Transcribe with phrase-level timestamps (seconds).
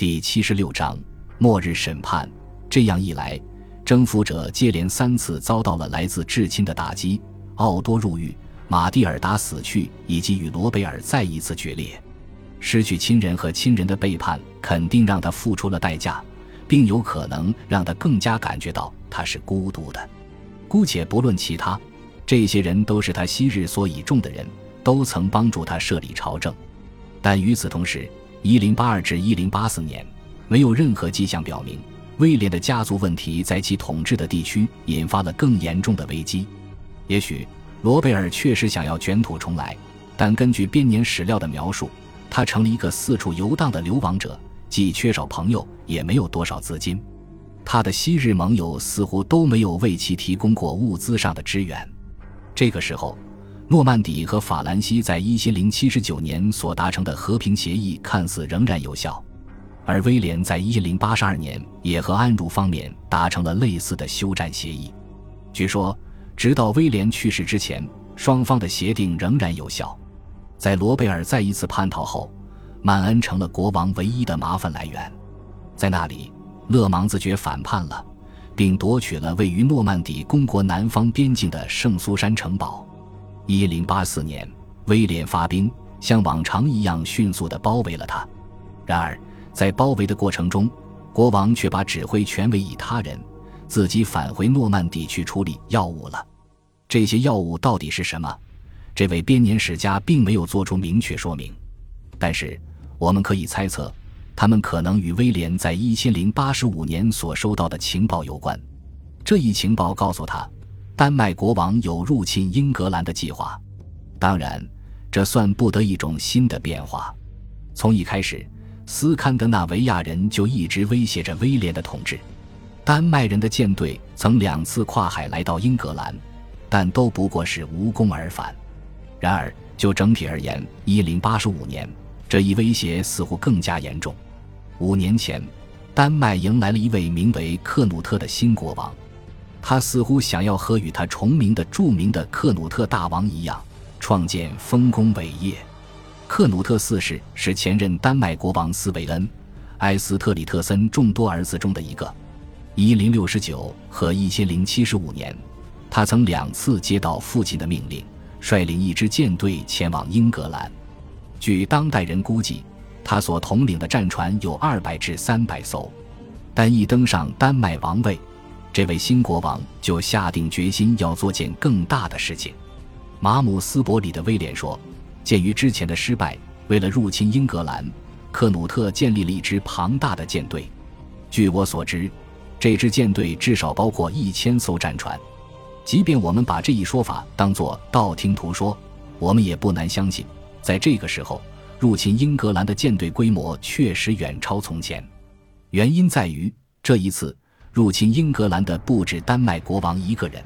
[0.00, 0.98] 第七十六章
[1.36, 2.26] 末日审判。
[2.70, 3.38] 这样一来，
[3.84, 7.20] 征服者接连三次遭到了来自至亲的打击：
[7.56, 8.34] 奥多入狱，
[8.66, 12.02] 马蒂尔达死去，以及与罗贝尔再一次决裂。
[12.60, 16.24] 失去亲人和亲人的背叛，肯定让他付出了代价，
[16.66, 20.08] 并有可能让他更加感觉到他是孤独的。
[20.66, 21.78] 姑且不论其他，
[22.24, 24.46] 这些人都是他昔日所倚重的人，
[24.82, 26.54] 都曾帮助他设立朝政。
[27.20, 28.10] 但与此同时，
[28.42, 30.04] 一零八二至一零八四年，
[30.48, 31.78] 没有任何迹象表明
[32.16, 36.46] 威廉的家族问题在其统治的地区引发了更严重的危机。
[37.06, 37.46] 也许
[37.82, 39.76] 罗贝尔确实想要卷土重来，
[40.16, 41.90] 但根据编年史料的描述，
[42.30, 46.98] 他成了一个四处游荡的流亡者，既缺少朋友，也没有多少资金。
[47.62, 51.86] 他的昔日盟友似乎都没有为其提供过物资上的支援。
[52.54, 53.18] 这个时候。
[53.70, 59.24] 诺曼底和法兰西在一千零七十九年所达成的和平协议看似仍然有效，
[59.86, 64.92] 而威廉在一零八十二年也和安茹方面达成了类似的休战协议。
[65.52, 65.96] 据说，
[66.36, 69.96] 直到威廉去世之前，双方的协定仍然有效。
[70.58, 72.28] 在罗贝尔再一次叛逃后，
[72.82, 75.12] 曼恩成了国王唯一的麻烦来源。
[75.76, 76.32] 在那里，
[76.66, 78.04] 勒芒自觉反叛了，
[78.56, 82.84] 并夺取了位于诺曼底公国南方边境的圣苏珊城堡。
[83.50, 84.48] 一零八四年，
[84.86, 88.24] 威廉发兵，像往常一样迅速地包围了他。
[88.86, 89.18] 然而，
[89.52, 90.70] 在包围的过程中，
[91.12, 93.18] 国王却把指挥权委以他人，
[93.66, 96.24] 自己返回诺曼底去处理药物了。
[96.88, 98.32] 这些药物到底是什么？
[98.94, 101.52] 这位编年史家并没有做出明确说明。
[102.20, 102.56] 但是，
[102.98, 103.92] 我们可以猜测，
[104.36, 108.56] 他们可能与威廉在一千零八十五年所收到的情报有关。
[109.24, 110.48] 这一情报告诉他。
[111.00, 113.58] 丹麦国王有入侵英格兰的计划，
[114.18, 114.62] 当然，
[115.10, 117.10] 这算不得一种新的变化。
[117.72, 118.46] 从一开始，
[118.84, 122.20] 斯堪的纳维亚人就一直威胁着威廉的统治。
[122.84, 126.14] 丹麦人的舰队曾两次跨海来到英格兰，
[126.68, 128.54] 但都不过是无功而返。
[129.18, 131.88] 然而，就整体而言，一零八十五年
[132.28, 134.14] 这一威胁似乎更加严重。
[134.78, 135.42] 五年前，
[135.94, 138.94] 丹麦迎来了一位名为克努特的新国王。
[139.62, 143.62] 他似乎想要和与他重名的著名的克努特大王一样，
[143.98, 145.54] 创建丰功伟业。
[146.26, 149.22] 克努特四世是前任丹麦国王斯韦恩·
[149.78, 152.12] 埃斯特里特森众多儿子中的一个。
[152.76, 155.36] 一零六九和一千零七十五年，
[155.90, 158.04] 他曾两次接到父亲的命令，
[158.40, 160.70] 率领一支舰队前往英格兰。
[161.38, 162.62] 据当代人估计，
[163.02, 165.90] 他所统领的战船有二百至三百艘。
[166.54, 168.18] 但一登上丹麦王位，
[168.72, 172.54] 这位新国王就下定决心要做件更大的事情。
[173.18, 174.78] 马姆斯伯里的威廉说
[175.24, 176.38] ：“鉴于之前的失败，
[176.68, 177.84] 为了入侵英格兰，
[178.30, 180.70] 克努特建立了一支庞大的舰队。
[181.30, 182.08] 据我所知，
[182.60, 185.18] 这支舰队至少包括一千艘战船。
[185.84, 188.76] 即便我们把这一说法当作道听途说，
[189.18, 190.24] 我们也不难相信，
[190.62, 191.42] 在这个时候，
[191.78, 195.04] 入侵英格兰的舰队规模确实远超从前。
[195.70, 196.52] 原因在于
[196.82, 197.36] 这一次。”
[197.72, 200.42] 入侵英格兰的不止丹麦国王一个人，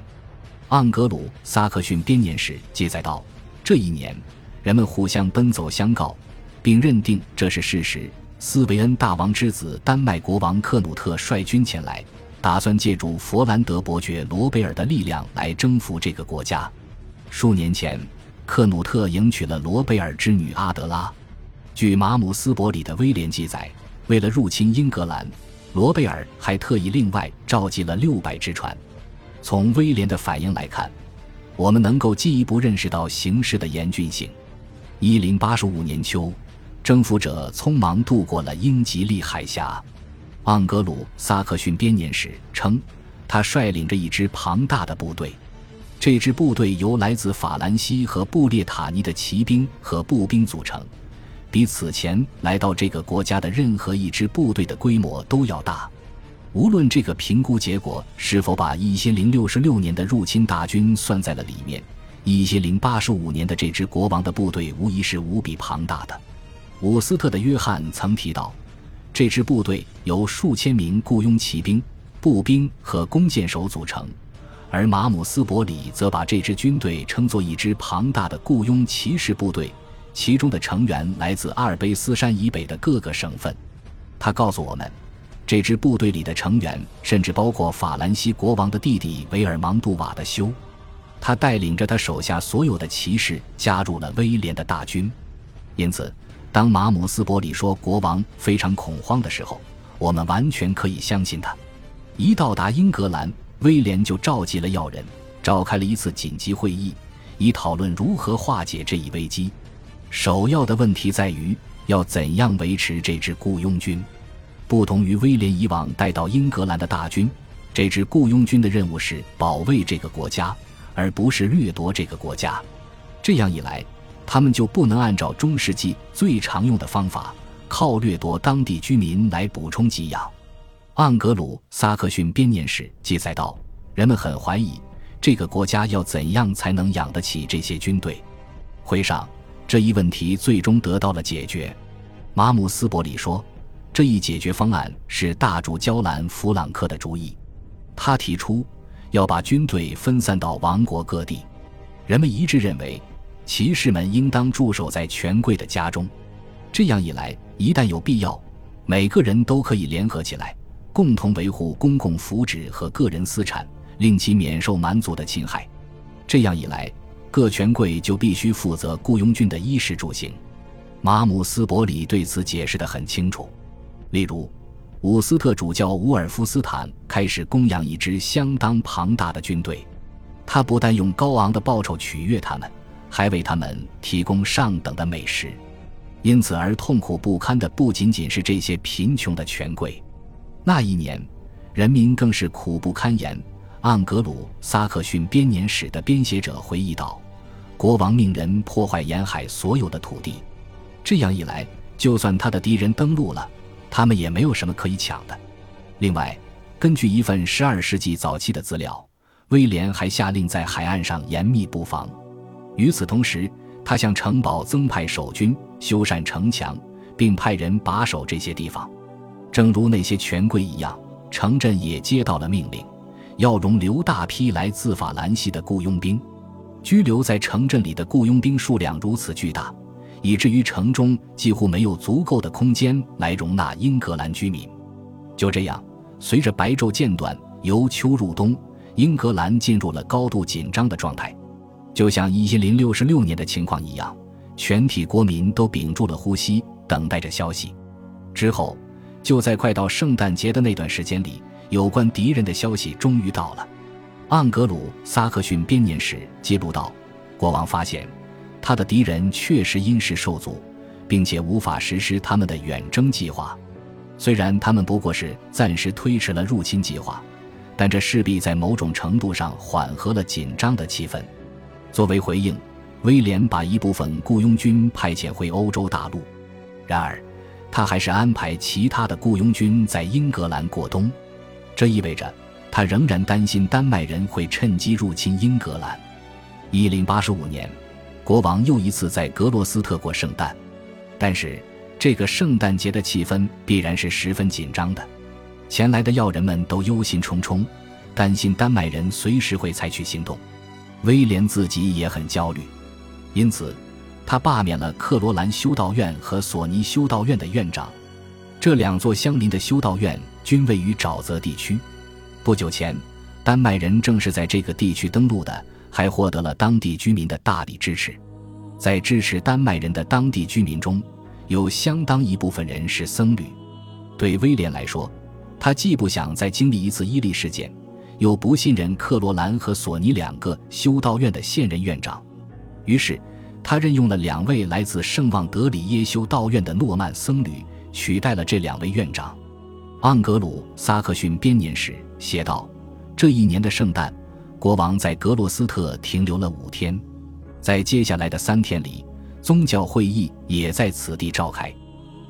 [0.76, 3.24] 《盎格鲁撒克逊编年史》记载道：
[3.62, 4.14] 这一年，
[4.62, 6.14] 人们互相奔走相告，
[6.62, 8.10] 并认定这是事实。
[8.38, 12.04] 斯维恩大王之子丹麦国王克努特率军前来，
[12.42, 16.70] 打算借助佛兰德伯爵罗贝尔的力量来征服这个国家。
[17.30, 17.98] 数年前，
[18.44, 21.10] 克努特迎娶了罗贝尔之女阿德拉。
[21.74, 23.70] 据马姆斯伯里的威廉记载，
[24.08, 25.26] 为了入侵英格兰。
[25.74, 28.76] 罗贝尔还特意另外召集了六百只船。
[29.42, 30.88] 从威廉的反应来看，
[31.56, 34.30] 我们能够进一步认识到形势的严峻性。
[35.00, 36.32] 一零八十五年秋，
[36.82, 39.82] 征服者匆忙渡过了英吉利海峡。
[40.44, 42.80] 盎格鲁撒克逊编年史称，
[43.26, 45.34] 他率领着一支庞大的部队。
[45.98, 50.80] 这支部队由来自法兰西和布列塔尼的骑兵和步兵组成。
[51.54, 55.88] 比此前来到这个国家的任何一支部队的规模都要大。
[56.52, 61.80] 无论这个评估结果是否把一千零六十六年的入侵大军算在了里面，
[62.24, 66.20] 一千零八十五年的这支国王的部队无疑是无比庞大的。
[66.80, 68.52] 伍斯特的约翰曾提到，
[69.12, 71.80] 这支部队由数千名雇佣骑兵、
[72.20, 74.04] 步兵和弓箭手组成，
[74.72, 79.72] 而马姆斯伯里则把这支军队称作一支庞大的雇佣骑士部队。
[80.14, 83.54] 其中的成员来自阿尔卑斯山以北的各个省份。
[84.18, 84.90] 他告诉我们，
[85.46, 90.50] 这支部队里的成员甚至包括法兰西国王的弟弟维尔芒杜瓦的修。
[91.20, 95.10] 他带领着他手下所有的骑士加入了威廉的大军。
[95.74, 96.12] 因此，
[96.52, 99.60] 当马姆斯伯里说国王非常恐慌的时候，
[99.98, 101.56] 我们完全可以相信他。
[102.16, 105.04] 一到达英格兰，威廉就召集了要人，
[105.42, 106.94] 召开了一次紧急会议，
[107.38, 109.50] 以讨论如何化解这一危机。
[110.14, 111.56] 首要的问题在于
[111.86, 114.00] 要怎样维持这支雇佣军。
[114.68, 117.28] 不同于威廉以往带到英格兰的大军，
[117.74, 120.54] 这支雇佣军的任务是保卫这个国家，
[120.94, 122.62] 而不是掠夺这个国家。
[123.24, 123.84] 这样一来，
[124.24, 127.34] 他们就不能按照中世纪最常用的方法，
[127.66, 130.30] 靠掠夺当地居民来补充给养。
[130.94, 133.58] 盎格鲁撒克逊编年史记载道
[133.96, 134.80] ：“人们很怀疑
[135.20, 138.22] 这个国家要怎样才能养得起这些军队。”
[138.86, 139.28] 会上，
[139.66, 141.74] 这一问题最终得到了解决。
[142.34, 143.44] 马姆斯伯里说。
[143.92, 147.36] 这一解决方案是大主教兰·弗朗克的主意。
[147.94, 148.66] 他提出
[149.12, 151.42] 要把军队分散到王国各地。
[152.04, 153.00] 人们一致认为，
[153.46, 156.08] 骑士们应当驻守在权贵的家中。
[156.72, 158.42] 这样一来，一旦有必要，
[158.84, 160.56] 每个人都可以联合起来，
[160.92, 163.64] 共同维护公共福祉和个人私产，
[163.98, 165.68] 令其免受蛮族的侵害。
[166.26, 166.92] 这样一来，
[167.34, 170.32] 各权贵就必须负责雇佣军的衣食住行。
[171.00, 173.50] 马姆斯伯里对此解释得很清楚。
[174.10, 174.48] 例如，
[175.00, 179.84] 伍斯特主教乌尔夫斯坦开始供养一支相当庞大的军队，
[180.46, 182.70] 他不但用高昂的报酬取悦他们，
[183.10, 185.52] 还为他们提供上等的美食。
[186.22, 190.00] 因此而痛苦不堪的不仅仅是这些贫穷的权贵，
[190.62, 191.20] 那一年，
[191.72, 193.36] 人民更是苦不堪言。
[193.82, 197.20] 盎格鲁撒克逊编年史的编写者回忆道
[197.76, 200.42] ：“国王命人破坏沿海所有的土地，
[201.02, 201.66] 这样一来，
[201.96, 203.48] 就算他的敌人登陆了。”
[203.90, 205.38] 他们也没有什么可以抢的。
[206.00, 206.36] 另外，
[206.80, 209.06] 根据一份十二世纪早期的资料，
[209.50, 212.10] 威廉还下令在海岸上严密布防。
[212.76, 213.48] 与此同时，
[213.84, 216.76] 他向城堡增派守军、修缮城墙，
[217.16, 218.90] 并派人把守这些地方。
[219.52, 220.98] 正如那些权贵一样，
[221.30, 222.84] 城镇也接到了命令，
[223.36, 226.20] 要容留大批来自法兰西的雇佣兵。
[226.84, 229.74] 拘留在城镇里的雇佣兵数量如此巨大。
[230.22, 234.66] 以至于城中几乎没有足够的空间来容纳英格兰居民。
[235.36, 235.84] 就这样，
[236.18, 238.56] 随着白昼渐短，由秋入冬，
[238.94, 241.36] 英格兰进入了高度紧张的状态。
[241.92, 244.16] 就像一零六十六年的情况一样，
[244.56, 247.74] 全体国民都屏住了呼吸，等待着消息。
[248.32, 248.78] 之后，
[249.22, 253.68] 就在快到圣诞节的那段时间里，有关敌人的消息终于到了。
[254.34, 256.92] 盎格鲁撒克逊编年史记录道，
[257.38, 258.04] 国王发现。
[258.60, 260.60] 他的敌人确实因势受阻，
[261.06, 263.56] 并且无法实施他们的远征计划。
[264.18, 267.22] 虽然他们不过是暂时推迟了入侵计划，
[267.76, 271.22] 但这势必在某种程度上缓和了紧张的气氛。
[271.92, 272.58] 作为回应，
[273.02, 276.20] 威廉把一部分雇佣军派遣回欧洲大陆。
[276.88, 277.22] 然而，
[277.70, 281.08] 他还是安排其他的雇佣军在英格兰过冬。
[281.76, 282.34] 这意味着
[282.76, 285.96] 他仍然担心丹麦人会趁机入侵英格兰。
[286.72, 287.70] 一零八十五年。
[288.24, 290.56] 国王又一次在格罗斯特过圣诞，
[291.16, 291.62] 但是
[292.00, 295.06] 这个圣诞节的气氛必然是十分紧张的。
[295.68, 297.64] 前来的要人们都忧心忡忡，
[298.12, 300.36] 担心丹麦人随时会采取行动。
[301.02, 302.62] 威廉自己也很焦虑，
[303.34, 303.72] 因此
[304.26, 307.88] 他罢免了克罗兰修道院和索尼修道院的院长。
[308.58, 311.78] 这两座相邻的修道院均位于沼泽地区。
[312.44, 312.94] 不久前，
[313.42, 315.64] 丹麦人正是在这个地区登陆的。
[315.90, 318.12] 还获得了当地居民的大力支持，
[318.76, 321.00] 在支持丹麦人的当地居民中，
[321.46, 323.44] 有相当一部分人是僧侣。
[324.18, 325.08] 对威廉来说，
[325.60, 327.72] 他既不想再经历一次伊利事件，
[328.18, 332.20] 又不信任克罗兰和索尼两个修道院的现任院长，
[332.86, 333.16] 于是
[333.62, 339.32] 他任用了两位来自圣旺德里耶修道院的诺曼僧侣，取代了这两位院长。
[340.02, 341.94] 盎格鲁撒克逊编年史
[342.24, 342.66] 写道：
[343.14, 344.12] 这一年的圣诞。
[344.58, 346.98] 国王在格洛斯特停留了五天，
[347.60, 349.04] 在接下来的三天里，
[349.42, 351.70] 宗教会议也在此地召开。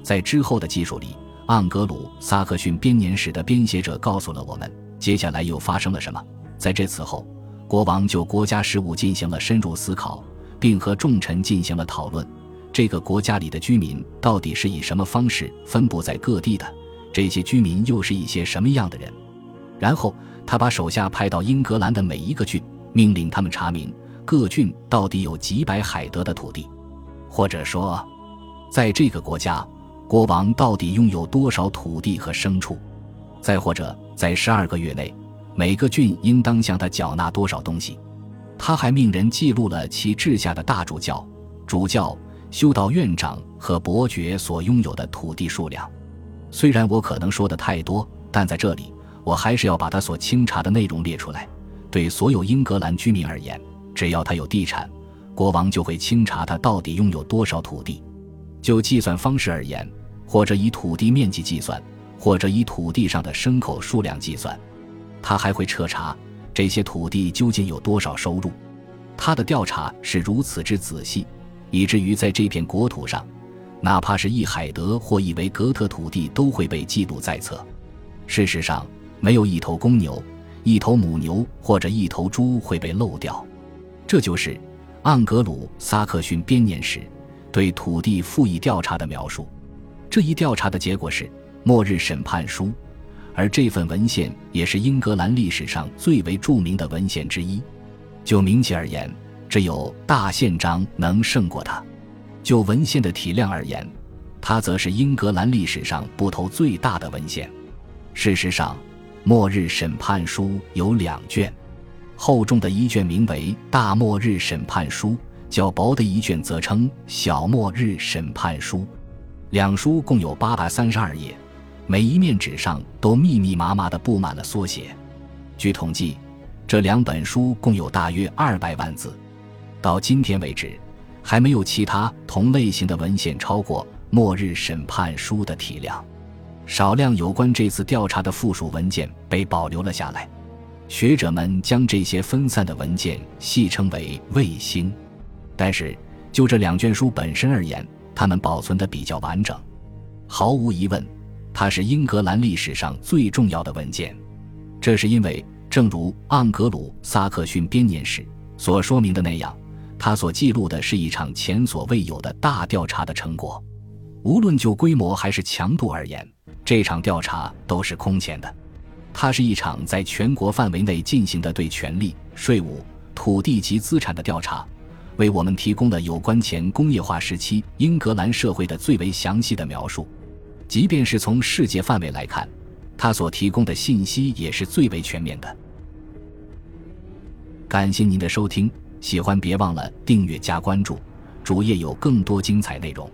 [0.02, 6.20] 在之后的记述里，盎格鲁撒克逊编年史的编写者告诉了我们，接下来又发生了什么。
[6.58, 7.24] 在这此后，
[7.68, 10.24] 国王就国家事务进行了深入思考，
[10.58, 12.26] 并和众臣进行了讨论：
[12.72, 16.66] 这个国家里的居民到底是以什么方式分布在各地的？
[17.12, 19.08] 这些居民又是一些什么样的人？
[19.78, 20.14] 然后。
[20.46, 22.62] 他把手下派到英格兰的每一个郡，
[22.92, 23.90] 命令他们查明
[24.26, 26.68] 各郡到底有几百海德的土地，
[27.30, 28.06] 或者说，
[28.70, 29.66] 在这个国家，
[30.06, 32.76] 国王到底拥有多少土地和牲畜；
[33.40, 35.14] 再或者，在十二个月内，
[35.54, 37.98] 每个郡应当向他缴纳多少东西。
[38.58, 41.26] 他还命人记录了其治下的大主教、
[41.66, 42.14] 主教、
[42.50, 45.90] 修道院长和伯爵所拥有的土地数量。
[46.50, 48.92] 虽然我可能说的太多，但在这里
[49.24, 51.48] 我还是要把他所清查的内容列出来。
[51.90, 53.60] 对所有英格兰居民而言，
[53.94, 54.88] 只要他有地产，
[55.34, 58.02] 国王就会清查他到底拥有多少土地。
[58.60, 59.88] 就计算方式而言，
[60.26, 61.82] 或者以土地面积计算，
[62.18, 64.58] 或者以土地上的牲口数量计算，
[65.22, 66.16] 他还会彻查
[66.52, 68.50] 这些土地究竟有多少收入。
[69.16, 71.26] 他的调查是如此之仔细，
[71.70, 73.24] 以至于在这片国土上。
[73.80, 77.62] 哪怕是一海德或一维格特土地都会被记录在册。
[78.26, 78.84] 事实上，
[79.24, 80.22] 没有一头公牛、
[80.64, 83.42] 一头母牛或者一头猪会被漏掉。
[84.06, 84.54] 这就是
[85.04, 87.00] 盎格鲁撒克逊编年史
[87.50, 89.48] 对土地复议调查的描述。
[90.10, 91.24] 这一调查的结果是
[91.62, 92.66] 《末日审判书》，
[93.34, 97.62] 而这份文献也是英格兰历史上最为著名的文献之一。
[98.24, 99.10] 就名气而言，
[99.48, 101.82] 只有大宪章能胜过它。
[102.42, 103.90] 就文献的体量而言，
[104.38, 107.50] 它则是英格兰历史上部头最大的文献。
[108.12, 108.76] 事实上，
[109.26, 111.52] 《末日审判书》有两卷，
[112.14, 115.10] 厚重的一卷名为《大末日审判书》，
[115.48, 118.78] 较薄的一卷则称《小末日审判书》。
[119.50, 121.34] 两书共有八百三十二页，
[121.86, 124.94] 每一面纸上都密密麻麻地布满了缩写。
[125.56, 126.18] 据统计，
[126.66, 129.12] 这两本书共有大约二百万字。
[129.80, 130.78] 到今天为止。
[131.26, 136.04] 还没有其他同类型的文献超过《末日审判书》的体量。
[136.66, 140.28] 少量有关这次调查的附属文件被保留了下来，
[140.88, 144.92] 学者们将这些分散的文件戏称为“卫星”。
[145.56, 145.96] 但是
[146.32, 149.56] 就这两卷书本身而言，它们保存的比较完整。
[150.26, 151.06] 毫无疑问，
[151.52, 154.16] 它是英格兰历史上最重要的文件。
[154.80, 158.22] 这是因为，正如《盎格鲁撒克逊编年史》
[158.56, 159.56] 所说明的那样。
[159.96, 163.62] 它所记录的是一场前所未有的大调查的成果，
[164.22, 166.28] 无论就规模还是强度而言，
[166.64, 168.54] 这场调查都是空前的。
[169.12, 174.66] 它是一场在全国范围内进行的对权力、税务、土地及资产的调查，
[175.16, 180.08] 为我们提供了有关前工业化时期英格兰社会的最为详细的描述。
[180.66, 182.48] 即便是从世界范围来看，
[182.96, 185.56] 它所提供的信息也是最为全面的。
[187.68, 188.70] 感谢您的收听。
[189.00, 190.98] 喜欢别忘了订阅加关注，
[191.44, 193.10] 主页有更多精彩内容。